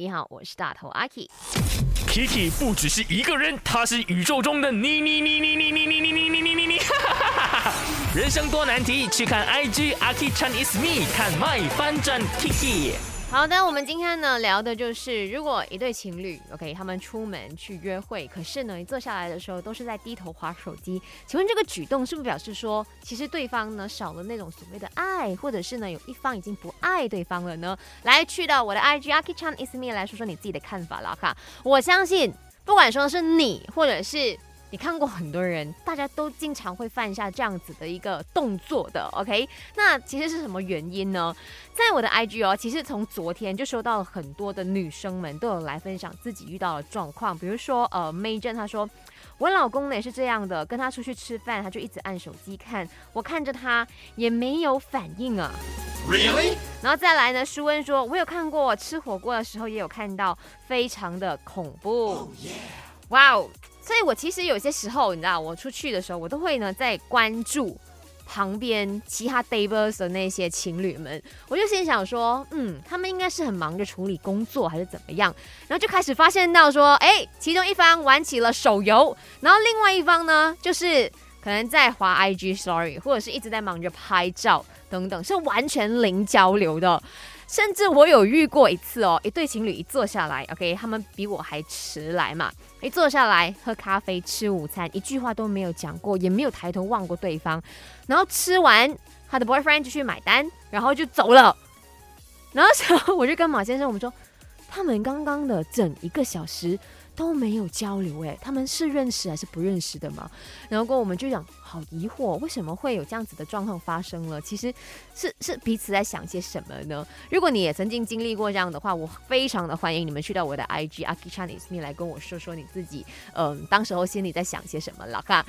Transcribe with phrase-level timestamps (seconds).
[0.00, 1.28] 你好，我是大头阿 K。
[2.08, 6.80] Kiki 不只是一个人，他是宇宙中的你你你你你你你你你你你你你，
[8.14, 13.09] 人生多难题，去看 IG 阿 K Chan is me，看 My 翻转 Kiki。
[13.30, 27.78] 好的，我们今天呢聊的就是，如果一对情侣，OK，他们出门去约会，可是呢，一坐下来的时候都是在低头划手机，请问这个举动是不是表示说，其实对方呢少了那种所谓的爱，或者是呢有一方已经不爱对方了呢？
[28.02, 34.36] 来，去到我的 IG Aki Chan is me 来说说你自己的看法啦，哈，我相信，不管说是你，或者是。
[34.70, 39.48] 你看过很多人，大家都经常会犯下这样子的一个动作的，OK？
[39.76, 41.34] 那其实是什么原因呢？
[41.74, 48.88] 在我的 IG 哦，其实从昨天就收到了很多的女生们都有来分享自己遇到的状况，比如说呃 May 珍她说。
[49.38, 55.50] 我老公呢也是这样的，跟他出去吃饭，他就一直按手机看，我看着他也没有反应啊。
[56.06, 56.58] Really？
[56.82, 62.30] 然后再来呢，舒恩说，我有看过吃火锅的时候也有看到，非常的恐怖。
[63.08, 63.48] 哇哦！
[63.90, 67.76] 所以我其实有些时候，你知道，我出去的时候，我都会呢在关注
[68.24, 75.34] 旁边其他 tables 的那些情侣们，我就心想说，嗯，他们应该是很忙着处理工作还是怎么样，
[75.66, 81.10] 然后就开始发现到说，哎，其中一方玩起了手游，然后另外一方呢，就是
[81.42, 87.02] 可能在滑 IG Story，或者是一直在忙着拍照等等，是完全零交流的。
[87.50, 92.48] 甚至我有遇过一次哦，一对情侣一坐下来，OK，他们比我还迟来嘛，
[92.80, 97.60] 一坐下来喝咖啡吃午餐，一句话都没有讲过，也没有抬头望过对方，
[98.06, 98.96] 然后吃完
[99.28, 101.56] 他的 boyfriend 就去买单，然后就走了。
[102.52, 104.12] 然后 时候我就跟马先生我们说，
[104.70, 106.78] 他们刚刚的整一个小时
[107.16, 110.30] 都没有交流，哎，他们是认识还是不认识的吗？
[110.70, 114.40] 然后过后我们就讲好疑惑，为什么会有这样子的状况发生了？
[114.40, 114.72] 其实
[115.14, 117.06] 是是彼此在想些什么呢？
[117.30, 125.44] 如果你也曾经经历过这样的话，我非常的欢迎你们去到我的 IG Aki Chinese Me 来跟我说说你自己，嗯，当时候心里在想些什么了哈。